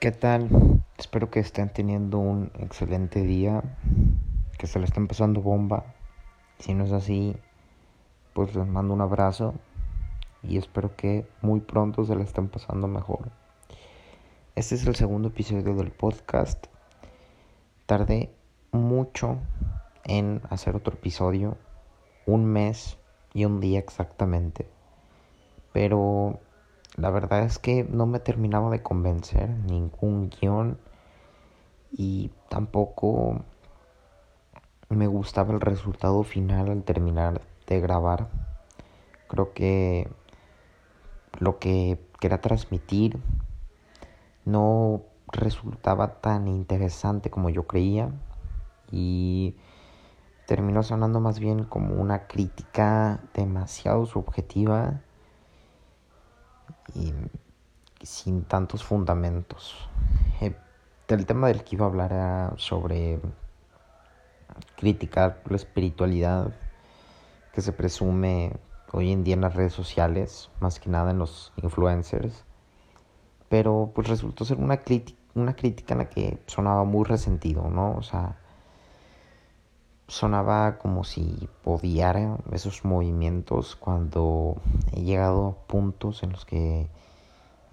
¿Qué 0.00 0.12
tal? 0.12 0.48
Espero 0.96 1.28
que 1.28 1.40
estén 1.40 1.70
teniendo 1.70 2.18
un 2.18 2.52
excelente 2.60 3.22
día, 3.22 3.64
que 4.56 4.68
se 4.68 4.78
le 4.78 4.84
estén 4.84 5.08
pasando 5.08 5.42
bomba. 5.42 5.86
Si 6.60 6.72
no 6.72 6.84
es 6.84 6.92
así, 6.92 7.34
pues 8.32 8.54
les 8.54 8.68
mando 8.68 8.94
un 8.94 9.00
abrazo 9.00 9.54
y 10.44 10.56
espero 10.56 10.94
que 10.94 11.26
muy 11.42 11.58
pronto 11.58 12.04
se 12.04 12.14
le 12.14 12.22
estén 12.22 12.48
pasando 12.48 12.86
mejor. 12.86 13.32
Este 14.54 14.76
es 14.76 14.86
el 14.86 14.94
segundo 14.94 15.28
episodio 15.28 15.74
del 15.74 15.90
podcast. 15.90 16.68
Tardé 17.86 18.32
mucho 18.70 19.38
en 20.04 20.42
hacer 20.48 20.76
otro 20.76 20.94
episodio, 20.94 21.56
un 22.24 22.44
mes 22.44 22.98
y 23.34 23.46
un 23.46 23.58
día 23.58 23.80
exactamente. 23.80 24.68
Pero 25.72 26.38
la 26.98 27.10
verdad 27.10 27.44
es 27.44 27.60
que 27.60 27.84
no 27.84 28.06
me 28.06 28.18
terminaba 28.18 28.70
de 28.70 28.82
convencer 28.82 29.48
ningún 29.48 30.30
guion 30.30 30.78
y 31.92 32.32
tampoco 32.48 33.44
me 34.88 35.06
gustaba 35.06 35.54
el 35.54 35.60
resultado 35.60 36.24
final 36.24 36.68
al 36.68 36.82
terminar 36.82 37.40
de 37.68 37.80
grabar. 37.80 38.28
Creo 39.28 39.52
que 39.54 40.08
lo 41.38 41.60
que 41.60 42.00
quería 42.18 42.40
transmitir 42.40 43.20
no 44.44 45.02
resultaba 45.28 46.20
tan 46.20 46.48
interesante 46.48 47.30
como 47.30 47.48
yo 47.48 47.68
creía 47.68 48.10
y 48.90 49.54
terminó 50.46 50.82
sonando 50.82 51.20
más 51.20 51.38
bien 51.38 51.62
como 51.62 51.94
una 51.94 52.26
crítica 52.26 53.20
demasiado 53.34 54.04
subjetiva 54.06 55.02
y 56.94 57.12
sin 58.02 58.44
tantos 58.44 58.84
fundamentos. 58.84 59.88
Eh, 60.40 60.54
el 61.08 61.26
tema 61.26 61.48
del 61.48 61.64
que 61.64 61.76
iba 61.76 61.86
a 61.86 61.88
hablar 61.88 62.12
era 62.12 62.52
sobre 62.56 63.20
criticar 64.76 65.42
la 65.48 65.56
espiritualidad 65.56 66.54
que 67.52 67.60
se 67.60 67.72
presume 67.72 68.52
hoy 68.92 69.12
en 69.12 69.24
día 69.24 69.34
en 69.34 69.40
las 69.40 69.54
redes 69.54 69.72
sociales, 69.72 70.50
más 70.60 70.78
que 70.80 70.90
nada 70.90 71.10
en 71.10 71.18
los 71.18 71.52
influencers. 71.56 72.44
Pero 73.48 73.90
pues 73.94 74.08
resultó 74.08 74.44
ser 74.44 74.58
una, 74.58 74.80
una 75.34 75.56
crítica 75.56 75.94
en 75.94 75.98
la 75.98 76.08
que 76.08 76.38
sonaba 76.46 76.84
muy 76.84 77.04
resentido, 77.04 77.70
¿no? 77.70 77.94
O 77.96 78.02
sea, 78.02 78.36
sonaba 80.08 80.78
como 80.78 81.04
si 81.04 81.48
odiara 81.64 82.38
esos 82.52 82.84
movimientos 82.84 83.76
cuando 83.76 84.56
he 84.92 85.02
llegado 85.02 85.48
a 85.48 85.66
puntos 85.66 86.22
en 86.22 86.32
los 86.32 86.46
que 86.46 86.88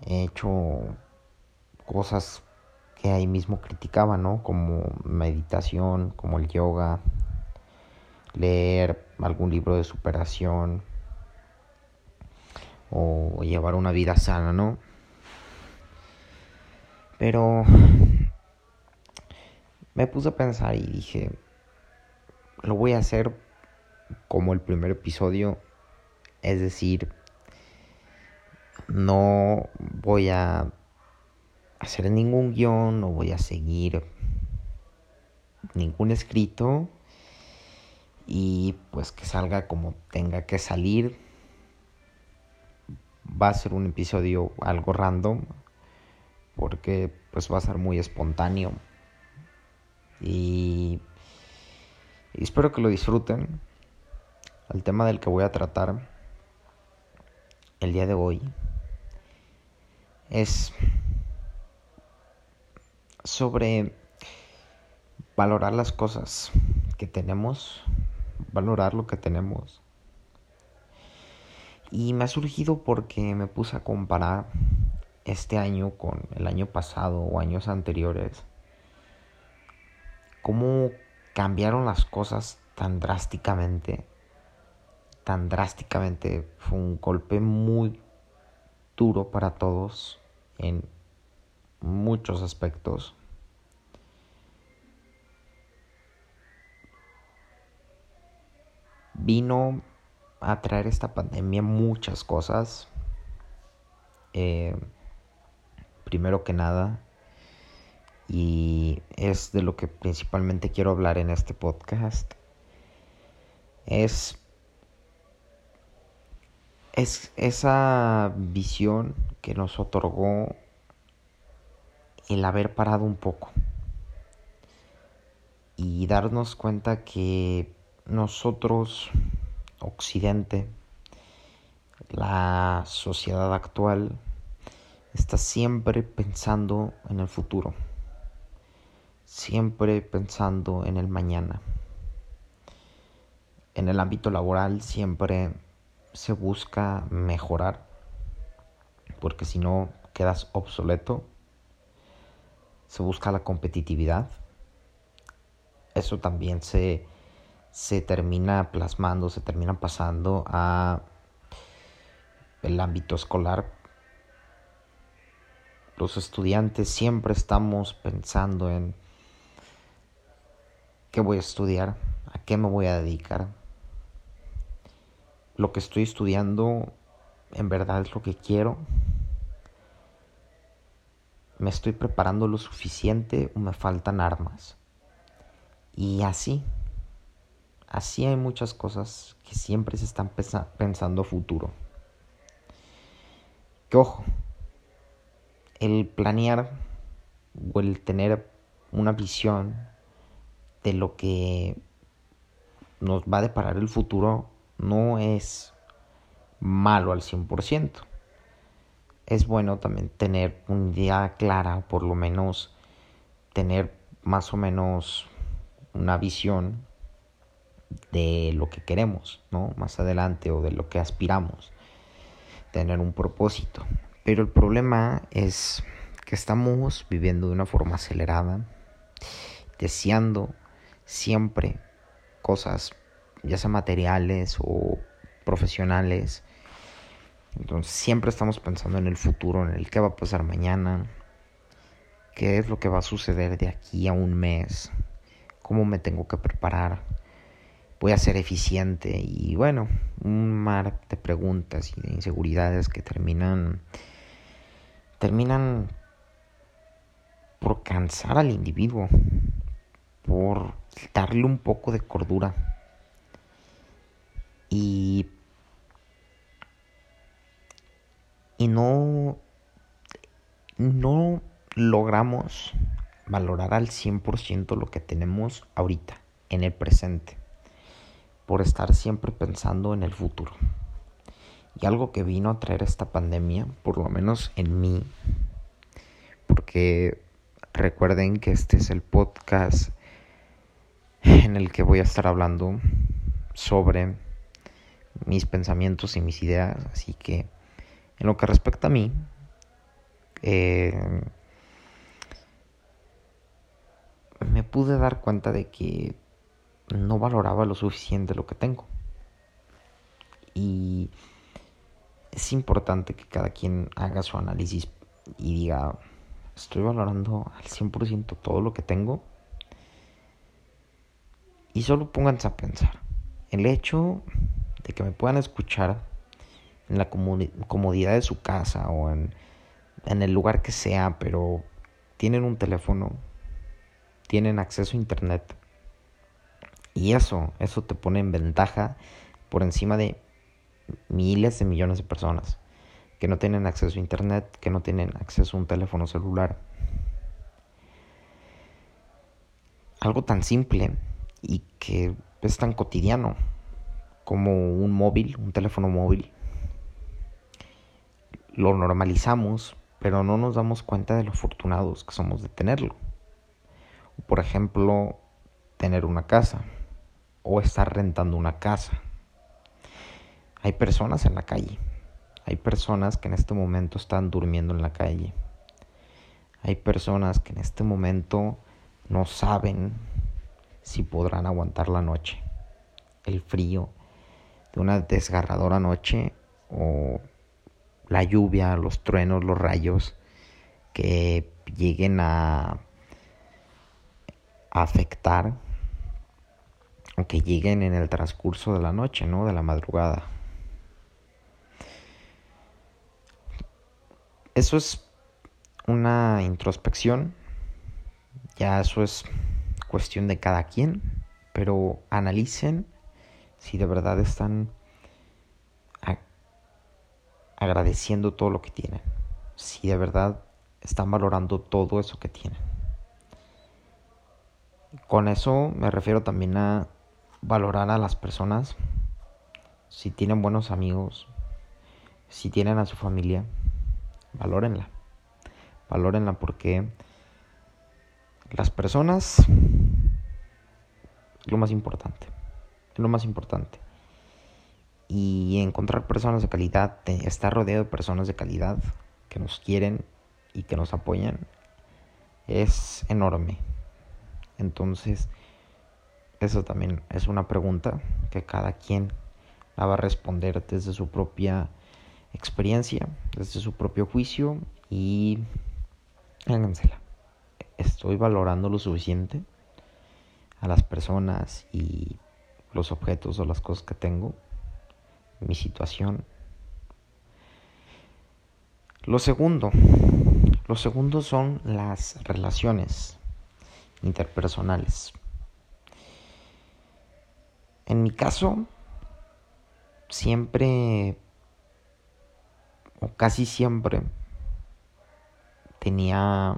he 0.05 0.23
hecho 0.23 0.81
cosas 1.85 2.43
que 3.01 3.11
ahí 3.11 3.25
mismo 3.25 3.61
criticaba, 3.61 4.17
¿no? 4.17 4.43
Como 4.43 4.83
meditación, 5.05 6.11
como 6.11 6.37
el 6.37 6.49
yoga, 6.49 6.99
leer 8.33 9.07
algún 9.19 9.49
libro 9.49 9.75
de 9.75 9.85
superación 9.85 10.83
o 12.91 13.41
llevar 13.43 13.75
una 13.75 13.91
vida 13.91 14.17
sana, 14.17 14.51
¿no? 14.51 14.77
Pero 17.17 17.63
me 19.93 20.07
puse 20.07 20.29
a 20.29 20.35
pensar 20.35 20.75
y 20.75 20.81
dije, 20.81 21.31
lo 22.65 22.75
voy 22.75 22.93
a 22.93 22.99
hacer 22.99 23.35
como 24.27 24.53
el 24.53 24.61
primer 24.61 24.91
episodio, 24.91 25.57
es 26.41 26.59
decir, 26.59 27.09
no 28.87 29.69
voy 29.79 30.29
a 30.29 30.71
hacer 31.79 32.09
ningún 32.11 32.53
guion, 32.53 33.01
no 33.01 33.09
voy 33.09 33.31
a 33.31 33.37
seguir 33.37 34.03
ningún 35.73 36.11
escrito. 36.11 36.89
Y 38.27 38.75
pues 38.91 39.11
que 39.11 39.25
salga 39.25 39.67
como 39.67 39.93
tenga 40.11 40.45
que 40.45 40.57
salir. 40.57 41.17
Va 43.41 43.49
a 43.49 43.53
ser 43.53 43.73
un 43.73 43.85
episodio 43.87 44.51
algo 44.61 44.93
random 44.93 45.41
porque 46.55 47.13
pues 47.31 47.51
va 47.51 47.57
a 47.57 47.61
ser 47.61 47.77
muy 47.77 47.99
espontáneo. 47.99 48.71
Y 50.21 51.01
y 52.37 52.43
espero 52.43 52.71
que 52.71 52.81
lo 52.81 52.89
disfruten. 52.89 53.61
El 54.73 54.83
tema 54.83 55.05
del 55.05 55.19
que 55.19 55.29
voy 55.29 55.43
a 55.43 55.51
tratar 55.51 56.09
el 57.79 57.93
día 57.93 58.05
de 58.05 58.13
hoy 58.13 58.41
es 60.29 60.73
sobre 63.23 63.93
valorar 65.37 65.73
las 65.73 65.91
cosas 65.91 66.51
que 66.97 67.07
tenemos, 67.07 67.83
valorar 68.51 68.93
lo 68.93 69.07
que 69.07 69.17
tenemos. 69.17 69.81
Y 71.91 72.13
me 72.13 72.25
ha 72.25 72.27
surgido 72.27 72.79
porque 72.79 73.35
me 73.35 73.47
puse 73.47 73.77
a 73.77 73.83
comparar 73.83 74.47
este 75.23 75.57
año 75.57 75.91
con 75.91 76.23
el 76.35 76.47
año 76.47 76.65
pasado 76.65 77.19
o 77.19 77.39
años 77.39 77.67
anteriores. 77.67 78.43
Cómo 80.41 80.89
cambiaron 81.35 81.83
las 81.85 82.05
cosas 82.05 82.59
tan 82.75 83.01
drásticamente, 83.01 84.05
tan 85.25 85.49
drásticamente, 85.49 86.49
fue 86.59 86.77
un 86.77 86.97
golpe 87.01 87.41
muy 87.41 88.01
duro 88.95 89.31
para 89.31 89.51
todos 89.51 90.21
en 90.57 90.87
muchos 91.81 92.41
aspectos. 92.41 93.15
Vino 99.13 99.81
a 100.39 100.61
traer 100.61 100.87
esta 100.87 101.13
pandemia 101.13 101.61
muchas 101.61 102.23
cosas. 102.23 102.87
Eh, 104.31 104.73
primero 106.05 106.45
que 106.45 106.53
nada, 106.53 107.01
y 108.27 109.01
es 109.15 109.51
de 109.51 109.61
lo 109.61 109.75
que 109.75 109.87
principalmente 109.87 110.71
quiero 110.71 110.91
hablar 110.91 111.17
en 111.17 111.29
este 111.29 111.53
podcast. 111.53 112.33
Es, 113.85 114.39
es 116.93 117.31
esa 117.35 118.33
visión 118.35 119.15
que 119.41 119.53
nos 119.53 119.79
otorgó 119.79 120.55
el 122.27 122.43
haber 122.43 122.73
parado 122.73 123.03
un 123.03 123.15
poco 123.15 123.51
y 125.77 126.07
darnos 126.07 126.55
cuenta 126.55 127.03
que 127.03 127.71
nosotros, 128.07 129.11
Occidente, 129.79 130.67
la 132.09 132.83
sociedad 132.87 133.53
actual, 133.53 134.17
está 135.13 135.37
siempre 135.37 136.01
pensando 136.01 136.93
en 137.09 137.19
el 137.19 137.27
futuro 137.27 137.73
siempre 139.35 140.01
pensando 140.01 140.85
en 140.85 140.95
el 140.95 141.09
mañana. 141.09 141.59
En 143.73 143.89
el 143.89 143.99
ámbito 143.99 144.31
laboral 144.31 144.81
siempre 144.81 145.51
se 146.13 146.31
busca 146.31 147.03
mejorar, 147.09 147.85
porque 149.19 149.43
si 149.43 149.59
no 149.59 149.89
quedas 150.13 150.47
obsoleto. 150.53 151.25
Se 152.87 153.03
busca 153.03 153.29
la 153.33 153.43
competitividad. 153.43 154.29
Eso 155.95 156.19
también 156.19 156.61
se, 156.61 157.05
se 157.71 157.99
termina 157.99 158.71
plasmando, 158.71 159.29
se 159.29 159.41
termina 159.41 159.81
pasando 159.81 160.45
a 160.47 161.01
el 162.61 162.79
ámbito 162.79 163.15
escolar. 163.15 163.65
Los 165.97 166.15
estudiantes 166.15 166.87
siempre 166.87 167.33
estamos 167.33 167.93
pensando 167.93 168.69
en 168.69 168.95
qué 171.15 171.21
voy 171.21 171.37
a 171.37 171.39
estudiar, 171.39 171.95
a 172.33 172.39
qué 172.39 172.57
me 172.57 172.67
voy 172.67 172.87
a 172.87 172.99
dedicar. 172.99 173.47
Lo 175.55 175.71
que 175.71 175.79
estoy 175.79 176.03
estudiando 176.03 176.91
en 177.53 177.69
verdad 177.69 178.01
es 178.01 178.13
lo 178.13 178.21
que 178.21 178.35
quiero. 178.35 178.75
Me 181.57 181.69
estoy 181.69 181.93
preparando 181.93 182.49
lo 182.49 182.57
suficiente 182.57 183.49
o 183.55 183.59
me 183.59 183.71
faltan 183.71 184.19
armas. 184.19 184.75
Y 185.95 186.21
así, 186.23 186.61
así 187.87 188.25
hay 188.25 188.35
muchas 188.35 188.73
cosas 188.73 189.37
que 189.47 189.55
siempre 189.55 189.97
se 189.97 190.03
están 190.03 190.29
pensando 190.77 191.23
futuro. 191.23 191.71
Que 193.87 193.95
ojo, 193.95 194.25
el 195.79 196.07
planear 196.09 196.71
o 197.73 197.79
el 197.79 198.01
tener 198.01 198.51
una 198.91 199.13
visión 199.13 199.94
de 200.85 200.93
lo 200.93 201.15
que 201.15 201.75
nos 203.01 203.23
va 203.23 203.39
a 203.39 203.41
deparar 203.41 203.77
el 203.77 203.89
futuro 203.89 204.47
no 204.77 205.17
es 205.17 205.73
malo 206.59 207.11
al 207.11 207.21
100%. 207.21 207.91
es 209.25 209.47
bueno 209.47 209.79
también 209.79 210.09
tener 210.09 210.63
un 210.67 210.93
día 210.93 211.33
clara, 211.39 211.81
por 211.87 212.03
lo 212.03 212.13
menos 212.13 212.75
tener 213.53 213.91
más 214.21 214.53
o 214.53 214.57
menos 214.57 215.27
una 215.93 216.17
visión 216.17 216.85
de 218.11 218.51
lo 218.53 218.69
que 218.69 218.83
queremos, 218.83 219.43
¿no? 219.49 219.73
Más 219.77 219.99
adelante 219.99 220.51
o 220.51 220.61
de 220.61 220.69
lo 220.69 220.89
que 220.89 220.99
aspiramos, 220.99 221.71
tener 222.71 222.99
un 222.99 223.13
propósito. 223.13 223.83
Pero 224.23 224.43
el 224.43 224.49
problema 224.49 225.23
es 225.31 225.83
que 226.25 226.35
estamos 226.35 227.07
viviendo 227.09 227.47
de 227.47 227.53
una 227.53 227.65
forma 227.65 227.95
acelerada, 227.95 228.65
deseando 229.79 230.53
siempre 231.05 231.79
cosas, 232.41 232.91
ya 233.43 233.57
sea 233.57 233.69
materiales 233.69 234.57
o 234.59 234.99
profesionales. 235.43 236.43
Entonces 237.57 237.93
siempre 237.93 238.29
estamos 238.29 238.59
pensando 238.59 238.97
en 238.97 239.07
el 239.07 239.17
futuro, 239.17 239.63
en 239.63 239.75
el 239.75 239.89
qué 239.89 239.99
va 239.99 240.07
a 240.07 240.15
pasar 240.15 240.43
mañana, 240.43 241.05
qué 242.35 242.57
es 242.57 242.67
lo 242.67 242.79
que 242.79 242.89
va 242.89 242.99
a 242.99 243.03
suceder 243.03 243.57
de 243.57 243.69
aquí 243.69 244.07
a 244.07 244.13
un 244.13 244.33
mes, 244.33 244.91
cómo 245.61 245.85
me 245.85 245.99
tengo 245.99 246.27
que 246.27 246.37
preparar, 246.37 247.01
voy 247.99 248.11
a 248.11 248.17
ser 248.17 248.35
eficiente 248.35 249.17
y 249.17 249.55
bueno, 249.55 249.87
un 250.21 250.51
mar 250.51 250.99
de 251.09 251.15
preguntas 251.15 251.93
y 251.95 252.01
de 252.01 252.13
inseguridades 252.13 252.89
que 252.89 253.01
terminan 253.01 253.81
terminan 255.17 255.87
por 257.59 257.83
cansar 257.83 258.37
al 258.37 258.51
individuo, 258.51 259.07
por 260.23 260.73
darle 261.13 261.43
un 261.43 261.57
poco 261.57 261.91
de 261.91 261.99
cordura. 261.99 262.55
Y 264.69 265.27
y 268.57 268.67
no 268.67 269.37
no 270.77 271.41
logramos 271.75 272.73
valorar 273.27 273.73
al 273.73 273.87
100% 273.87 274.77
lo 274.77 274.87
que 274.87 274.99
tenemos 274.99 275.65
ahorita, 275.75 276.19
en 276.49 276.63
el 276.63 276.73
presente, 276.73 277.37
por 278.45 278.61
estar 278.61 278.93
siempre 278.93 279.31
pensando 279.31 279.93
en 279.93 280.03
el 280.03 280.13
futuro. 280.13 280.51
Y 281.79 281.85
algo 281.85 282.11
que 282.11 282.23
vino 282.23 282.49
a 282.49 282.59
traer 282.59 282.83
esta 282.83 283.11
pandemia, 283.11 283.67
por 283.83 283.97
lo 283.97 284.09
menos 284.09 284.51
en 284.55 284.79
mí, 284.79 285.03
porque 286.47 287.21
recuerden 287.73 288.37
que 288.37 288.51
este 288.51 288.77
es 288.77 288.89
el 288.89 289.01
podcast 289.01 289.89
en 291.25 291.55
el 291.55 291.71
que 291.71 291.83
voy 291.83 291.99
a 291.99 292.03
estar 292.03 292.27
hablando 292.27 292.79
sobre 293.53 294.15
mis 295.25 295.45
pensamientos 295.45 296.15
y 296.17 296.21
mis 296.21 296.43
ideas, 296.43 296.77
así 296.91 297.13
que 297.13 297.47
en 298.19 298.27
lo 298.27 298.37
que 298.37 298.45
respecta 298.45 298.87
a 298.87 298.89
mí, 298.89 299.11
eh, 300.41 301.21
me 304.51 304.63
pude 304.63 304.97
dar 304.97 305.21
cuenta 305.21 305.51
de 305.51 305.69
que 305.69 306.15
no 306.95 307.17
valoraba 307.17 307.65
lo 307.65 307.75
suficiente 307.75 308.35
lo 308.35 308.45
que 308.45 308.55
tengo. 308.55 308.85
Y 310.53 311.09
es 312.31 312.53
importante 312.53 313.13
que 313.13 313.25
cada 313.25 313.49
quien 313.49 313.89
haga 313.95 314.21
su 314.21 314.37
análisis 314.37 314.87
y 315.37 315.55
diga, 315.55 315.97
estoy 316.55 316.83
valorando 316.83 317.51
al 317.55 317.63
100% 317.63 318.37
todo 318.41 318.61
lo 318.61 318.73
que 318.73 318.81
tengo. 318.81 319.23
Y 321.75 321.83
solo 321.83 322.09
pónganse 322.09 322.47
a 322.47 322.55
pensar. 322.55 323.01
El 323.51 323.65
hecho 323.65 324.23
de 324.85 324.93
que 324.93 325.03
me 325.03 325.11
puedan 325.11 325.35
escuchar 325.35 325.99
en 326.87 326.97
la 326.97 327.09
comodidad 327.09 328.13
de 328.13 328.21
su 328.21 328.41
casa 328.41 328.87
o 328.87 329.11
en, 329.11 329.33
el 330.05 330.31
lugar 330.31 330.61
que 330.61 330.71
sea, 330.71 331.19
pero 331.19 331.63
tienen 332.15 332.45
un 332.45 332.55
teléfono 332.55 333.11
tienen 334.27 334.57
acceso 334.57 334.95
a 334.95 335.01
internet. 335.01 335.53
Y 336.93 337.11
eso, 337.11 337.51
eso 337.59 337.83
te 337.83 337.93
pone 337.93 338.19
en 338.19 338.31
ventaja 338.31 338.95
por 339.49 339.61
encima 339.61 339.97
de 339.97 340.15
miles 341.09 341.59
de 341.59 341.65
millones 341.65 341.97
de 341.97 342.05
personas 342.05 342.57
que 343.19 343.27
no 343.27 343.37
tienen 343.37 343.67
acceso 343.67 343.97
a 343.97 344.01
internet, 344.01 344.45
que 344.61 344.69
no 344.69 344.81
tienen 344.81 345.11
acceso 345.19 345.57
a 345.57 345.59
un 345.59 345.67
teléfono 345.67 346.07
celular. 346.07 346.57
Algo 349.99 350.23
tan 350.23 350.41
simple 350.41 350.95
y 351.41 351.59
que 351.79 352.15
es 352.41 352.57
tan 352.57 352.73
cotidiano 352.73 353.35
como 354.23 354.51
un 354.51 354.91
móvil, 354.91 355.37
un 355.37 355.51
teléfono 355.51 355.87
móvil. 355.89 356.31
Lo 358.53 358.73
normalizamos, 358.75 359.75
pero 359.99 360.23
no 360.23 360.37
nos 360.37 360.55
damos 360.55 360.83
cuenta 360.83 361.15
de 361.15 361.23
lo 361.23 361.31
afortunados 361.31 362.03
que 362.03 362.13
somos 362.13 362.41
de 362.41 362.49
tenerlo. 362.49 362.95
Por 364.27 364.39
ejemplo, 364.39 365.19
tener 365.77 366.05
una 366.05 366.27
casa 366.27 366.63
o 367.43 367.61
estar 367.61 367.93
rentando 367.93 368.37
una 368.37 368.59
casa. 368.59 369.01
Hay 370.61 370.73
personas 370.73 371.25
en 371.25 371.35
la 371.35 371.43
calle. 371.43 371.77
Hay 372.45 372.55
personas 372.55 373.17
que 373.17 373.27
en 373.27 373.33
este 373.33 373.53
momento 373.53 373.97
están 373.97 374.31
durmiendo 374.31 374.73
en 374.73 374.81
la 374.81 374.93
calle. 374.93 375.33
Hay 376.63 376.75
personas 376.75 377.39
que 377.39 377.53
en 377.53 377.59
este 377.59 377.83
momento 377.83 378.57
no 379.09 379.25
saben 379.25 379.93
si 380.85 381.01
podrán 381.01 381.47
aguantar 381.47 381.89
la 381.89 382.03
noche, 382.03 382.41
el 383.25 383.41
frío 383.41 383.89
de 384.71 384.81
una 384.81 384.99
desgarradora 384.99 385.79
noche 385.79 386.31
o 386.69 387.19
la 388.07 388.21
lluvia, 388.21 388.77
los 388.77 389.03
truenos, 389.03 389.43
los 389.43 389.57
rayos 389.57 390.15
que 390.93 391.51
lleguen 391.75 392.19
a 392.19 392.77
afectar 394.69 395.53
o 397.17 397.25
que 397.25 397.41
lleguen 397.41 397.81
en 397.81 397.95
el 397.95 398.07
transcurso 398.07 398.73
de 398.73 398.79
la 398.79 398.93
noche, 398.93 399.25
¿no? 399.25 399.47
De 399.47 399.53
la 399.53 399.63
madrugada. 399.63 400.27
Eso 404.53 404.77
es 404.77 405.03
una 405.87 406.43
introspección, 406.43 407.33
ya 408.55 408.79
eso 408.79 409.01
es 409.01 409.25
cuestión 409.87 410.27
de 410.27 410.39
cada 410.39 410.63
quien, 410.63 411.01
pero 411.53 411.99
analicen 412.09 412.85
si 413.57 413.77
de 413.77 413.85
verdad 413.85 414.19
están 414.19 414.69
agradeciendo 417.57 418.33
todo 418.33 418.49
lo 418.49 418.61
que 418.61 418.69
tienen, 418.69 419.01
si 419.55 419.87
de 419.87 419.97
verdad 419.97 420.41
están 420.81 421.09
valorando 421.09 421.59
todo 421.59 421.99
eso 421.99 422.19
que 422.19 422.29
tienen. 422.29 422.59
Con 425.07 425.27
eso 425.27 425.71
me 425.75 425.91
refiero 425.91 426.23
también 426.23 426.57
a 426.57 426.87
valorar 427.41 427.89
a 427.89 427.97
las 427.97 428.15
personas. 428.15 428.75
Si 429.89 430.09
tienen 430.11 430.41
buenos 430.41 430.71
amigos, 430.71 431.27
si 432.29 432.49
tienen 432.49 432.77
a 432.77 432.85
su 432.85 432.95
familia, 432.95 433.45
valórenla. 434.33 434.89
Valórenla 435.89 436.33
porque 436.33 436.87
las 438.55 438.71
personas 438.71 439.45
lo 441.45 441.57
más 441.57 441.71
importante. 441.71 442.27
Es 442.93 442.99
lo 442.99 443.09
más 443.09 443.25
importante. 443.25 443.79
Y 445.07 445.61
encontrar 445.61 446.07
personas 446.07 446.41
de 446.41 446.47
calidad, 446.47 446.99
estar 447.05 447.53
rodeado 447.53 447.83
de 447.83 447.89
personas 447.89 448.27
de 448.27 448.35
calidad 448.35 448.77
que 449.29 449.39
nos 449.39 449.59
quieren 449.59 450.05
y 450.53 450.63
que 450.63 450.77
nos 450.77 450.93
apoyan, 450.93 451.39
es 452.47 453.05
enorme. 453.09 453.57
Entonces, 454.57 455.27
eso 456.39 456.63
también 456.63 457.01
es 457.09 457.27
una 457.27 457.47
pregunta 457.47 457.99
que 458.31 458.43
cada 458.43 458.73
quien 458.73 459.11
la 459.75 459.85
va 459.85 459.95
a 459.95 459.97
responder 459.97 460.65
desde 460.65 460.93
su 460.93 461.09
propia 461.09 461.67
experiencia, 462.33 463.07
desde 463.35 463.59
su 463.59 463.73
propio 463.73 464.05
juicio 464.05 464.59
y 464.89 465.39
hágansela. 466.47 467.04
Estoy 467.77 468.15
valorando 468.15 468.69
lo 468.69 468.79
suficiente 468.79 469.43
a 470.61 470.67
las 470.67 470.83
personas 470.83 471.67
y 471.71 472.17
los 472.73 472.91
objetos 472.91 473.39
o 473.39 473.45
las 473.45 473.61
cosas 473.61 473.83
que 473.85 473.95
tengo, 473.95 474.33
mi 475.39 475.55
situación. 475.55 476.25
Lo 479.03 479.19
segundo, 479.19 479.71
lo 480.67 480.75
segundo 480.75 481.21
son 481.21 481.61
las 481.63 482.23
relaciones 482.23 483.19
interpersonales. 484.01 485.13
En 487.85 488.01
mi 488.01 488.09
caso, 488.09 488.65
siempre, 490.09 491.17
o 492.99 493.09
casi 493.09 493.45
siempre, 493.45 494.01
tenía, 495.77 496.57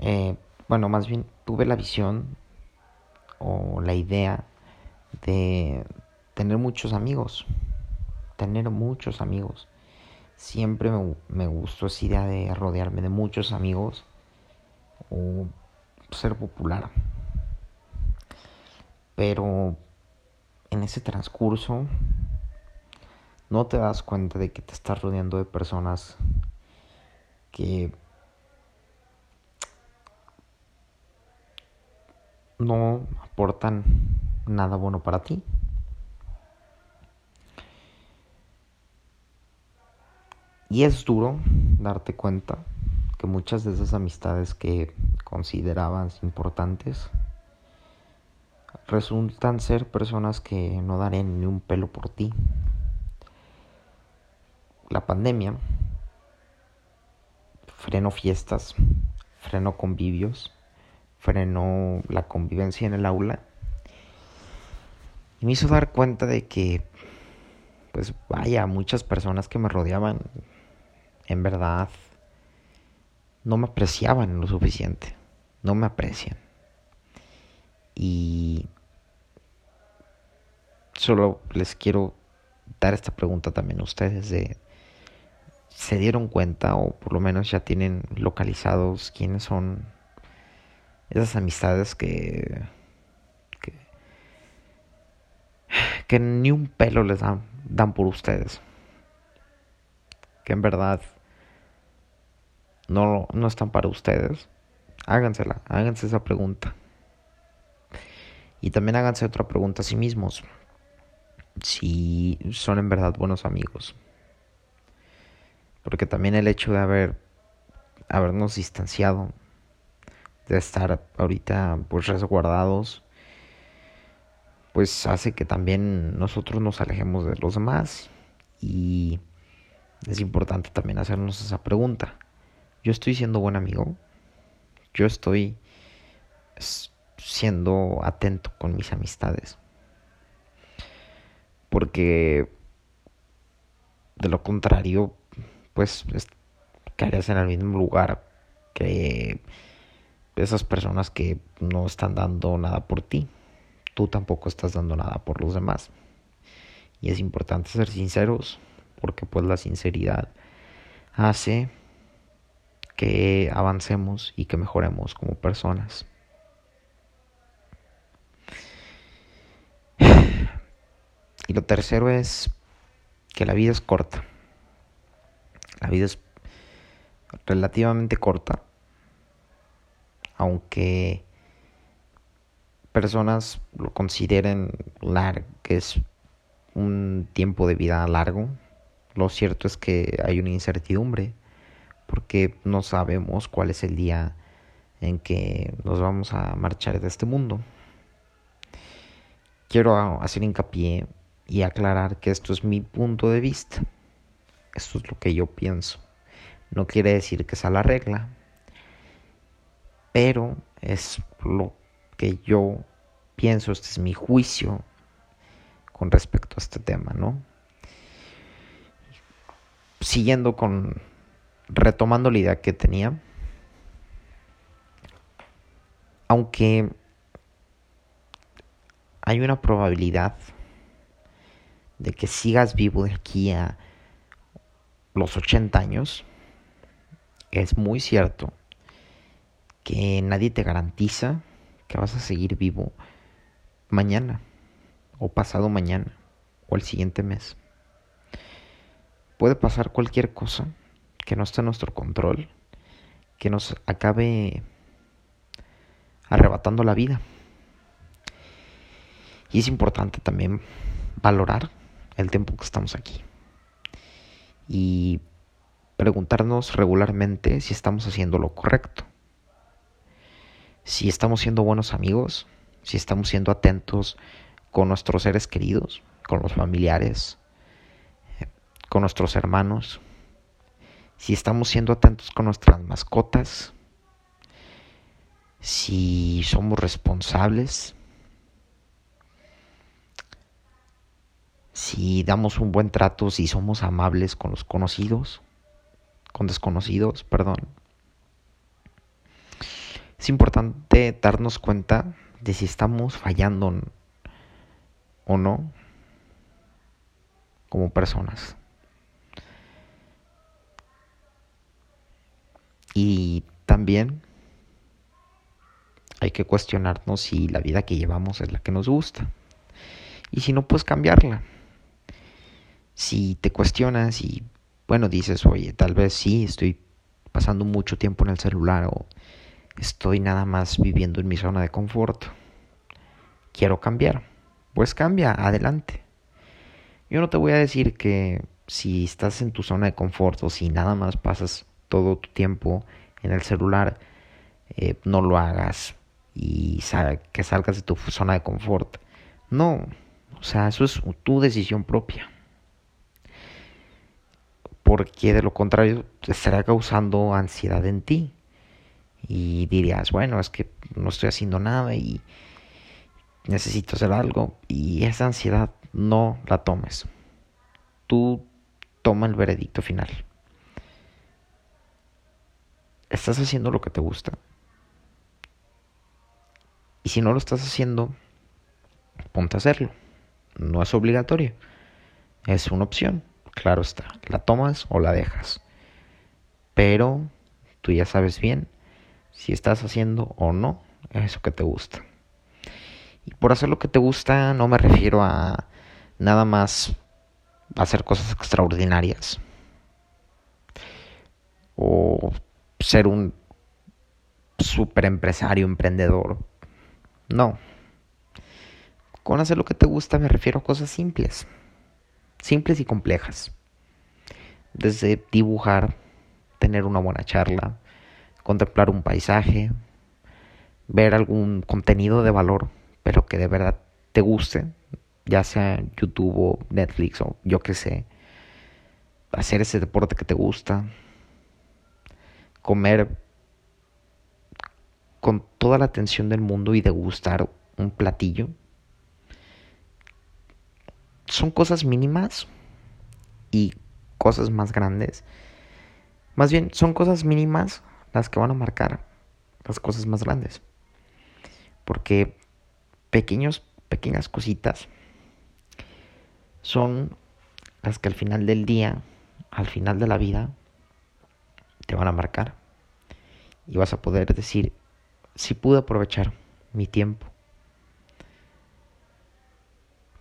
eh, 0.00 0.36
bueno, 0.68 0.88
más 0.88 1.06
bien 1.06 1.26
tuve 1.44 1.66
la 1.66 1.76
visión 1.76 2.36
o 3.38 3.80
la 3.80 3.94
idea 3.94 4.44
de 5.26 5.84
tener 6.34 6.58
muchos 6.58 6.92
amigos, 6.92 7.46
tener 8.36 8.70
muchos 8.70 9.20
amigos, 9.20 9.68
siempre 10.36 10.90
me, 11.28 11.46
gustó 11.46 11.86
esa 11.86 12.06
idea 12.06 12.26
de 12.26 12.54
rodearme 12.54 13.02
de 13.02 13.10
muchos 13.10 13.52
amigos 13.52 14.04
o 15.10 15.46
ser 16.10 16.34
popular. 16.34 16.90
Pero 19.16 19.76
en 20.70 20.82
ese 20.82 21.02
transcurso 21.02 21.84
no 23.50 23.66
te 23.66 23.76
das 23.76 24.02
cuenta 24.02 24.38
de 24.38 24.50
que 24.50 24.62
te 24.62 24.72
estás 24.72 25.02
rodeando 25.02 25.36
de 25.36 25.44
personas 25.44 26.16
que 27.50 27.92
no 32.60 33.06
aportan 33.22 33.84
nada 34.46 34.76
bueno 34.76 35.02
para 35.02 35.22
ti. 35.22 35.42
Y 40.68 40.84
es 40.84 41.04
duro 41.04 41.40
darte 41.78 42.14
cuenta 42.14 42.58
que 43.18 43.26
muchas 43.26 43.64
de 43.64 43.72
esas 43.72 43.92
amistades 43.92 44.54
que 44.54 44.94
considerabas 45.24 46.22
importantes 46.22 47.10
resultan 48.86 49.60
ser 49.60 49.90
personas 49.90 50.40
que 50.40 50.80
no 50.82 50.98
darán 50.98 51.40
ni 51.40 51.46
un 51.46 51.60
pelo 51.60 51.88
por 51.88 52.08
ti. 52.08 52.32
La 54.88 55.06
pandemia 55.06 55.54
frenó 57.76 58.10
fiestas, 58.10 58.74
frenó 59.40 59.76
convivios, 59.76 60.52
frenó 61.20 62.02
la 62.08 62.24
convivencia 62.24 62.86
en 62.86 62.94
el 62.94 63.06
aula 63.06 63.40
y 65.38 65.46
me 65.46 65.52
hizo 65.52 65.68
dar 65.68 65.92
cuenta 65.92 66.26
de 66.26 66.46
que, 66.46 66.82
pues 67.92 68.14
vaya, 68.28 68.66
muchas 68.66 69.04
personas 69.04 69.48
que 69.48 69.58
me 69.58 69.68
rodeaban 69.68 70.18
en 71.26 71.42
verdad 71.42 71.88
no 73.44 73.56
me 73.56 73.68
apreciaban 73.68 74.40
lo 74.40 74.46
suficiente, 74.46 75.14
no 75.62 75.74
me 75.74 75.86
aprecian. 75.86 76.36
Y 77.94 78.66
solo 80.94 81.40
les 81.52 81.74
quiero 81.74 82.14
dar 82.80 82.94
esta 82.94 83.14
pregunta 83.14 83.50
también 83.50 83.80
a 83.80 83.84
ustedes 83.84 84.28
de 84.30 84.56
se 85.68 85.96
dieron 85.96 86.28
cuenta 86.28 86.74
o 86.76 86.90
por 86.98 87.12
lo 87.14 87.20
menos 87.20 87.50
ya 87.50 87.60
tienen 87.60 88.02
localizados 88.14 89.10
quiénes 89.10 89.44
son 89.44 89.86
esas 91.10 91.36
amistades 91.36 91.94
que 91.94 92.62
que, 93.60 93.72
que 96.06 96.18
ni 96.18 96.50
un 96.50 96.66
pelo 96.66 97.04
les 97.04 97.20
dan, 97.20 97.42
dan 97.64 97.92
por 97.92 98.06
ustedes 98.06 98.60
que 100.44 100.52
en 100.52 100.62
verdad 100.62 101.00
no, 102.88 103.28
no 103.32 103.46
están 103.46 103.70
para 103.70 103.88
ustedes, 103.88 104.48
hágansela, 105.06 105.62
háganse 105.66 106.06
esa 106.06 106.24
pregunta. 106.24 106.74
Y 108.60 108.72
también 108.72 108.96
háganse 108.96 109.24
otra 109.24 109.46
pregunta 109.46 109.82
a 109.82 109.84
sí 109.84 109.96
mismos. 109.96 110.42
Si 111.62 112.38
son 112.50 112.78
en 112.78 112.88
verdad 112.88 113.14
buenos 113.16 113.44
amigos. 113.44 113.94
Porque 115.82 116.04
también 116.04 116.34
el 116.34 116.48
hecho 116.48 116.72
de 116.72 116.78
haber 116.78 117.16
habernos 118.08 118.56
distanciado, 118.56 119.32
de 120.54 120.58
estar 120.58 121.02
ahorita 121.16 121.78
pues 121.88 122.06
resguardados, 122.06 123.02
pues 124.72 125.06
hace 125.06 125.32
que 125.32 125.44
también 125.44 126.18
nosotros 126.18 126.60
nos 126.60 126.80
alejemos 126.80 127.24
de 127.26 127.36
los 127.36 127.54
demás. 127.54 128.10
Y 128.60 129.20
es 130.06 130.20
importante 130.20 130.70
también 130.70 130.98
hacernos 130.98 131.40
esa 131.40 131.62
pregunta 131.62 132.18
yo 132.82 132.92
estoy 132.92 133.14
siendo 133.14 133.40
buen 133.40 133.56
amigo, 133.56 133.96
yo 134.94 135.06
estoy 135.06 135.56
siendo 137.18 138.00
atento 138.02 138.52
con 138.58 138.74
mis 138.76 138.92
amistades. 138.92 139.58
Porque 141.68 142.50
de 144.16 144.28
lo 144.28 144.42
contrario, 144.42 145.14
pues 145.74 146.04
caerías 146.96 147.28
en 147.28 147.36
el 147.36 147.46
mismo 147.46 147.78
lugar 147.78 148.26
que 148.74 149.40
esas 150.42 150.64
personas 150.64 151.10
que 151.10 151.38
no 151.60 151.86
están 151.86 152.14
dando 152.14 152.56
nada 152.58 152.86
por 152.86 153.02
ti. 153.02 153.28
Tú 153.94 154.08
tampoco 154.08 154.48
estás 154.48 154.72
dando 154.72 154.96
nada 154.96 155.22
por 155.24 155.40
los 155.40 155.54
demás. 155.54 155.90
Y 157.00 157.10
es 157.10 157.18
importante 157.18 157.70
ser 157.70 157.88
sinceros, 157.88 158.58
porque 159.00 159.26
pues 159.26 159.44
la 159.44 159.56
sinceridad 159.56 160.28
hace 161.14 161.70
que 162.96 163.50
avancemos 163.52 164.34
y 164.36 164.44
que 164.44 164.56
mejoremos 164.56 165.14
como 165.14 165.34
personas. 165.34 166.06
Y 171.48 171.52
lo 171.52 171.62
tercero 171.62 172.08
es 172.08 172.48
que 173.34 173.44
la 173.44 173.54
vida 173.54 173.72
es 173.72 173.80
corta. 173.80 174.22
La 175.80 175.88
vida 175.88 176.04
es 176.04 176.20
relativamente 177.44 178.16
corta. 178.16 178.62
Aunque 180.40 181.22
personas 182.92 183.60
lo 183.76 183.92
consideren 183.92 184.70
largo, 185.02 185.46
que 185.62 185.76
es 185.76 186.00
un 186.72 187.28
tiempo 187.34 187.68
de 187.68 187.74
vida 187.74 188.08
largo, 188.08 188.48
lo 189.14 189.28
cierto 189.28 189.66
es 189.66 189.76
que 189.76 190.16
hay 190.24 190.40
una 190.40 190.48
incertidumbre 190.48 191.34
porque 192.06 192.54
no 192.64 192.80
sabemos 192.80 193.48
cuál 193.48 193.68
es 193.68 193.84
el 193.84 193.96
día 193.96 194.34
en 195.02 195.18
que 195.18 195.74
nos 195.84 196.00
vamos 196.00 196.32
a 196.32 196.54
marchar 196.54 197.02
de 197.02 197.08
este 197.08 197.26
mundo. 197.26 197.60
Quiero 199.68 200.22
hacer 200.22 200.42
hincapié 200.42 201.06
y 201.46 201.60
aclarar 201.64 202.16
que 202.16 202.30
esto 202.30 202.54
es 202.54 202.64
mi 202.64 202.80
punto 202.80 203.28
de 203.28 203.40
vista. 203.40 203.82
Esto 204.74 204.96
es 204.96 205.10
lo 205.10 205.18
que 205.18 205.34
yo 205.34 205.44
pienso. 205.44 206.00
No 206.70 206.86
quiere 206.86 207.12
decir 207.12 207.44
que 207.44 207.56
sea 207.56 207.68
la 207.68 207.82
regla, 207.82 208.30
pero 210.12 210.56
es 210.80 211.22
lo 211.44 211.72
que 212.16 212.38
yo 212.44 212.84
pienso, 213.36 213.72
este 213.72 213.88
es 213.88 213.98
mi 213.98 214.12
juicio 214.12 214.82
con 215.92 216.10
respecto 216.10 216.56
a 216.56 216.60
este 216.60 216.80
tema, 216.80 217.12
¿no? 217.14 217.40
Siguiendo 220.00 220.56
con 220.56 221.00
retomando 221.68 222.30
la 222.30 222.38
idea 222.38 222.60
que 222.60 222.72
tenía, 222.72 223.20
aunque 226.28 226.90
hay 229.22 229.40
una 229.40 229.60
probabilidad 229.60 230.36
de 231.98 232.12
que 232.12 232.26
sigas 232.26 232.74
vivo 232.74 233.04
de 233.04 233.14
aquí 233.14 233.52
a 233.52 233.76
los 235.14 235.36
80 235.36 235.78
años, 235.78 236.24
es 237.50 237.76
muy 237.76 238.00
cierto 238.00 238.52
que 239.84 240.20
nadie 240.22 240.50
te 240.50 240.62
garantiza 240.62 241.42
que 241.88 241.98
vas 241.98 242.14
a 242.14 242.20
seguir 242.20 242.56
vivo 242.56 242.92
mañana 243.88 244.40
o 245.18 245.28
pasado 245.28 245.68
mañana 245.68 246.16
o 246.68 246.76
el 246.76 246.82
siguiente 246.82 247.22
mes. 247.22 247.56
Puede 249.38 249.56
pasar 249.56 249.90
cualquier 249.90 250.32
cosa 250.34 250.66
que 251.24 251.36
no 251.36 251.42
está 251.42 251.62
en 251.62 251.66
nuestro 251.66 251.92
control, 251.94 252.48
que 253.38 253.50
nos 253.50 253.74
acabe 253.86 254.62
arrebatando 256.28 256.84
la 256.84 256.94
vida. 256.94 257.20
Y 259.50 259.60
es 259.60 259.68
importante 259.68 260.20
también 260.20 260.60
valorar 261.20 261.70
el 262.16 262.30
tiempo 262.30 262.56
que 262.56 262.64
estamos 262.64 262.94
aquí. 262.94 263.22
Y 264.68 265.20
preguntarnos 265.96 266.76
regularmente 266.76 267.60
si 267.60 267.74
estamos 267.74 268.06
haciendo 268.06 268.38
lo 268.38 268.54
correcto. 268.54 269.04
Si 270.84 271.08
estamos 271.08 271.40
siendo 271.40 271.62
buenos 271.62 271.94
amigos, 271.94 272.46
si 272.82 272.96
estamos 272.96 273.28
siendo 273.28 273.52
atentos 273.52 274.16
con 274.70 274.88
nuestros 274.88 275.22
seres 275.22 275.46
queridos, 275.46 276.02
con 276.26 276.40
los 276.42 276.52
familiares, 276.54 277.38
con 278.88 279.02
nuestros 279.02 279.36
hermanos, 279.36 280.00
si 281.16 281.32
estamos 281.32 281.68
siendo 281.68 281.92
atentos 281.92 282.30
con 282.30 282.46
nuestras 282.46 282.80
mascotas, 282.80 283.72
si 285.60 286.42
somos 286.44 286.78
responsables, 286.78 287.94
si 291.72 292.22
damos 292.24 292.58
un 292.58 292.72
buen 292.72 292.90
trato, 292.90 293.30
si 293.30 293.46
somos 293.46 293.82
amables 293.82 294.34
con 294.34 294.50
los 294.50 294.64
conocidos, 294.64 295.42
con 296.32 296.46
desconocidos, 296.46 297.24
perdón. 297.24 297.56
Es 300.20 300.28
importante 300.28 301.18
darnos 301.18 301.58
cuenta 301.58 302.14
de 302.42 302.52
si 302.52 302.66
estamos 302.66 303.16
fallando 303.16 303.72
o 305.24 305.38
no 305.38 305.72
como 307.70 307.88
personas. 307.88 308.54
Y 312.92 313.44
también 313.64 314.20
hay 316.20 316.32
que 316.32 316.44
cuestionarnos 316.44 317.22
si 317.22 317.48
la 317.48 317.60
vida 317.60 317.80
que 317.82 317.96
llevamos 317.96 318.42
es 318.42 318.52
la 318.52 318.58
que 318.58 318.72
nos 318.72 318.90
gusta. 318.90 319.30
Y 320.30 320.42
si 320.42 320.52
no, 320.52 320.68
pues 320.68 320.84
cambiarla. 320.84 321.40
Si 322.92 323.36
te 323.36 323.50
cuestionas 323.52 324.20
y, 324.20 324.42
bueno, 324.86 325.08
dices, 325.08 325.46
oye, 325.46 325.72
tal 325.72 325.94
vez 325.94 326.12
sí, 326.12 326.44
estoy 326.44 326.78
pasando 327.32 327.64
mucho 327.64 327.96
tiempo 327.96 328.26
en 328.26 328.32
el 328.32 328.38
celular 328.38 328.84
o 328.84 329.06
estoy 329.80 330.20
nada 330.20 330.44
más 330.44 330.78
viviendo 330.78 331.20
en 331.20 331.28
mi 331.28 331.36
zona 331.36 331.62
de 331.62 331.70
confort. 331.70 332.26
Quiero 333.52 333.80
cambiar. 333.80 334.22
Pues 334.74 334.94
cambia, 334.94 335.32
adelante. 335.32 336.02
Yo 337.08 337.20
no 337.20 337.28
te 337.28 337.36
voy 337.36 337.52
a 337.52 337.56
decir 337.56 337.96
que 337.96 338.44
si 338.66 339.04
estás 339.04 339.42
en 339.42 339.50
tu 339.50 339.62
zona 339.62 339.86
de 339.86 339.94
confort 339.94 340.42
o 340.44 340.50
si 340.50 340.68
nada 340.68 340.94
más 340.94 341.16
pasas 341.16 341.66
todo 341.88 342.18
tu 342.18 342.28
tiempo 342.30 342.84
en 343.22 343.32
el 343.32 343.42
celular, 343.42 343.98
eh, 344.76 344.94
no 345.04 345.20
lo 345.20 345.36
hagas 345.38 345.96
y 346.34 346.80
que 347.32 347.42
salgas 347.42 347.76
de 347.76 347.82
tu 347.82 347.96
zona 347.96 348.34
de 348.34 348.42
confort. 348.42 348.98
No, 349.50 349.86
o 350.38 350.42
sea, 350.42 350.68
eso 350.68 350.84
es 350.84 351.02
tu 351.24 351.40
decisión 351.40 351.82
propia. 351.84 352.30
Porque 354.84 355.34
de 355.34 355.42
lo 355.42 355.52
contrario 355.52 356.04
te 356.20 356.32
estará 356.32 356.62
causando 356.62 357.34
ansiedad 357.34 357.84
en 357.86 358.02
ti. 358.02 358.32
Y 359.28 359.66
dirías, 359.66 360.10
bueno, 360.10 360.40
es 360.40 360.50
que 360.50 360.70
no 360.94 361.08
estoy 361.08 361.28
haciendo 361.28 361.58
nada 361.58 361.94
y 361.94 362.20
necesito 363.46 363.96
hacer 363.96 364.12
algo. 364.12 364.58
Y 364.68 365.04
esa 365.04 365.26
ansiedad 365.26 365.70
no 365.92 366.38
la 366.46 366.58
tomes. 366.58 367.06
Tú 368.06 368.46
toma 369.02 369.26
el 369.26 369.34
veredicto 369.34 369.82
final. 369.82 370.08
¿Estás 373.08 373.38
haciendo 373.38 373.70
lo 373.70 373.80
que 373.80 373.90
te 373.90 374.00
gusta? 374.00 374.32
Y 377.02 377.08
si 377.08 377.20
no 377.20 377.32
lo 377.32 377.38
estás 377.38 377.62
haciendo, 377.62 378.14
ponte 379.32 379.56
a 379.56 379.58
hacerlo. 379.58 379.90
No 380.56 380.82
es 380.82 380.92
obligatorio. 380.94 381.52
Es 382.46 382.70
una 382.70 382.84
opción. 382.84 383.22
Claro 383.52 383.82
está. 383.82 384.04
La 384.28 384.38
tomas 384.38 384.86
o 384.90 385.00
la 385.00 385.12
dejas. 385.12 385.60
Pero 386.74 387.22
tú 387.80 387.92
ya 387.92 388.04
sabes 388.04 388.40
bien 388.40 388.68
si 389.32 389.52
estás 389.52 389.82
haciendo 389.84 390.34
o 390.36 390.52
no 390.52 390.82
eso 391.10 391.40
que 391.40 391.50
te 391.50 391.62
gusta. 391.62 392.04
Y 393.24 393.34
por 393.34 393.52
hacer 393.52 393.68
lo 393.68 393.78
que 393.78 393.88
te 393.88 393.98
gusta 393.98 394.54
no 394.54 394.68
me 394.68 394.78
refiero 394.78 395.22
a 395.22 395.66
nada 396.18 396.44
más 396.44 396.94
hacer 397.76 398.04
cosas 398.04 398.32
extraordinarias. 398.32 399.40
O 401.76 402.32
ser 402.78 403.06
un 403.06 403.34
super 404.58 405.04
empresario, 405.04 405.64
emprendedor. 405.66 406.38
No. 407.28 407.58
Con 409.22 409.40
hacer 409.40 409.56
lo 409.56 409.64
que 409.64 409.74
te 409.74 409.86
gusta 409.86 410.18
me 410.18 410.28
refiero 410.28 410.60
a 410.60 410.64
cosas 410.64 410.90
simples. 410.90 411.46
Simples 412.42 412.80
y 412.80 412.84
complejas. 412.84 413.52
Desde 414.72 415.24
dibujar, 415.30 415.96
tener 416.58 416.84
una 416.84 417.00
buena 417.00 417.24
charla, 417.24 417.79
contemplar 418.50 418.90
un 418.90 419.04
paisaje, 419.04 419.70
ver 420.88 421.14
algún 421.14 421.62
contenido 421.62 422.24
de 422.24 422.32
valor, 422.32 422.68
pero 423.04 423.24
que 423.24 423.38
de 423.38 423.46
verdad 423.46 423.78
te 424.10 424.22
guste, 424.22 424.66
ya 425.24 425.44
sea 425.44 425.80
YouTube 425.96 426.34
o 426.36 426.58
Netflix 426.68 427.20
o 427.20 427.36
yo 427.44 427.60
qué 427.60 427.74
sé. 427.74 428.06
Hacer 429.30 429.60
ese 429.60 429.78
deporte 429.78 430.16
que 430.16 430.24
te 430.24 430.34
gusta, 430.34 430.84
comer 432.60 433.20
con 435.20 435.44
toda 435.58 435.78
la 435.78 435.84
atención 435.84 436.28
del 436.28 436.40
mundo 436.40 436.74
y 436.74 436.80
degustar 436.80 437.48
un 437.76 437.92
platillo. 437.92 438.48
Son 441.26 441.52
cosas 441.52 441.84
mínimas 441.84 442.48
y 443.52 443.74
cosas 444.18 444.50
más 444.50 444.72
grandes. 444.72 445.22
Más 446.34 446.50
bien, 446.50 446.70
son 446.72 446.94
cosas 446.94 447.22
mínimas 447.22 447.84
las 448.12 448.28
que 448.28 448.40
van 448.40 448.50
a 448.50 448.54
marcar 448.54 449.04
las 449.64 449.80
cosas 449.80 450.06
más 450.06 450.24
grandes. 450.24 450.62
Porque 451.84 452.36
pequeños, 453.10 453.62
pequeñas 453.88 454.28
cositas 454.28 454.88
son 456.62 457.16
las 457.82 457.98
que 457.98 458.08
al 458.08 458.14
final 458.14 458.46
del 458.46 458.64
día, 458.64 459.02
al 459.50 459.66
final 459.66 459.98
de 459.98 460.06
la 460.06 460.18
vida, 460.18 460.50
te 461.86 461.94
van 461.94 462.08
a 462.08 462.12
marcar. 462.12 462.54
Y 463.66 463.76
vas 463.76 463.92
a 463.92 464.02
poder 464.02 464.34
decir, 464.34 464.72
si 465.34 465.54
pude 465.54 465.78
aprovechar 465.78 466.32
mi 466.72 466.86
tiempo. 466.86 467.26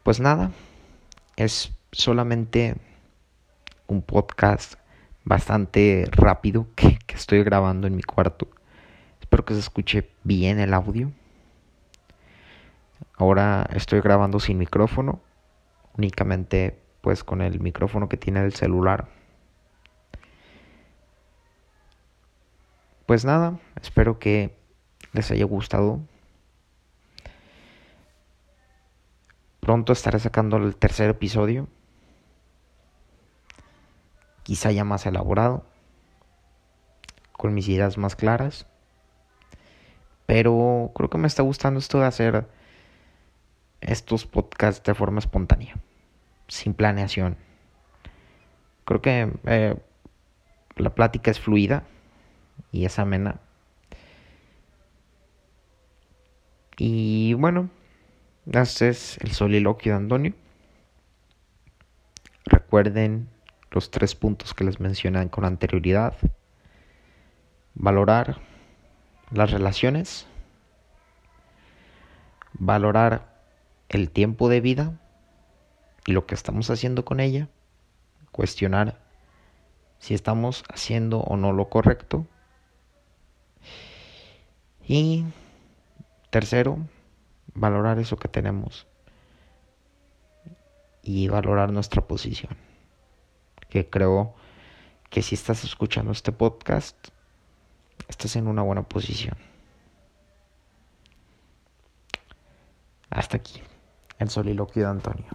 Pues 0.04 0.20
nada, 0.20 0.52
es 1.36 1.72
solamente 1.92 2.76
un 3.88 4.02
podcast 4.02 4.76
bastante 5.30 6.08
rápido 6.12 6.66
que, 6.76 6.98
estoy 7.14 7.44
grabando 7.44 7.86
en 7.86 7.96
mi 7.96 8.02
cuarto. 8.02 8.48
Espero 9.22 9.46
que 9.46 9.54
se 9.54 9.60
escuche 9.60 10.10
bien 10.24 10.60
el 10.60 10.74
audio. 10.74 11.12
Ahora 13.16 13.70
estoy 13.72 14.02
grabando 14.02 14.40
sin 14.40 14.58
micrófono, 14.58 15.22
únicamente 15.96 16.80
pues 17.02 17.24
con 17.24 17.42
el 17.42 17.60
micrófono 17.60 18.10
que 18.10 18.18
tiene 18.18 18.44
el 18.44 18.54
celular. 18.56 19.08
Pues 23.06 23.24
nada, 23.24 23.60
espero 23.80 24.18
que 24.18 24.58
les 25.14 25.30
haya 25.30 25.46
gustado. 25.46 26.00
Pronto 29.60 29.94
estaré 29.94 30.18
sacando 30.18 30.58
el 30.58 30.76
tercer 30.76 31.12
episodio. 31.12 31.68
Quizá 34.50 34.72
ya 34.72 34.84
más 34.84 35.06
elaborado. 35.06 35.64
Con 37.34 37.54
mis 37.54 37.70
ideas 37.70 38.00
más 38.00 38.16
claras. 38.16 38.66
Pero 40.26 40.92
creo 40.96 41.08
que 41.08 41.20
me 41.20 41.28
está 41.28 41.44
gustando 41.44 41.80
esto 41.80 42.00
de 42.00 42.08
hacer 42.08 42.48
estos 43.80 44.26
podcasts 44.26 44.84
de 44.84 44.96
forma 44.96 45.20
espontánea. 45.20 45.76
Sin 46.48 46.74
planeación. 46.74 47.38
Creo 48.86 49.04
que 49.04 49.32
eh, 49.46 49.78
la 50.78 50.96
plática 50.96 51.30
es 51.30 51.40
fluida 51.40 51.84
y 52.72 52.86
es 52.86 52.98
amena. 52.98 53.40
Y 56.76 57.36
bueno, 57.36 57.70
este 58.52 58.90
es 58.90 59.20
el 59.20 59.32
soliloquio 59.32 59.92
de 59.92 59.98
Antonio. 60.00 60.34
Recuerden 62.46 63.30
los 63.72 63.92
tres 63.92 64.16
puntos 64.16 64.54
que 64.54 64.64
les 64.64 64.80
mencioné 64.80 65.30
con 65.30 65.46
anterioridad. 65.46 66.16
Valorar 67.76 68.38
las 69.32 69.52
relaciones. 69.52 70.28
Valorar 72.54 73.42
el 73.90 74.10
tiempo 74.10 74.50
de 74.50 74.62
vida 74.62 75.00
y 76.06 76.12
lo 76.12 76.26
que 76.26 76.36
estamos 76.36 76.70
haciendo 76.70 77.06
con 77.06 77.20
ella. 77.20 77.50
Cuestionar 78.32 79.00
si 80.00 80.14
estamos 80.14 80.64
haciendo 80.70 81.20
o 81.20 81.38
no 81.38 81.52
lo 81.52 81.70
correcto. 81.70 82.26
Y 84.88 85.26
Tercero, 86.30 86.78
valorar 87.56 87.98
eso 87.98 88.18
que 88.18 88.28
tenemos 88.28 88.86
y 91.02 91.28
valorar 91.28 91.72
nuestra 91.72 92.06
posición. 92.08 92.56
Que 93.70 93.90
creo 93.90 94.36
que 95.10 95.22
si 95.22 95.36
estás 95.36 95.64
escuchando 95.64 96.12
este 96.12 96.32
podcast, 96.32 96.96
estás 98.08 98.36
en 98.36 98.48
una 98.48 98.62
buena 98.62 98.84
posición. 98.84 99.38
Hasta 103.10 103.38
aquí, 103.38 103.62
el 104.20 104.30
soliloquio 104.30 104.84
de 104.84 104.90
Antonio. 104.90 105.26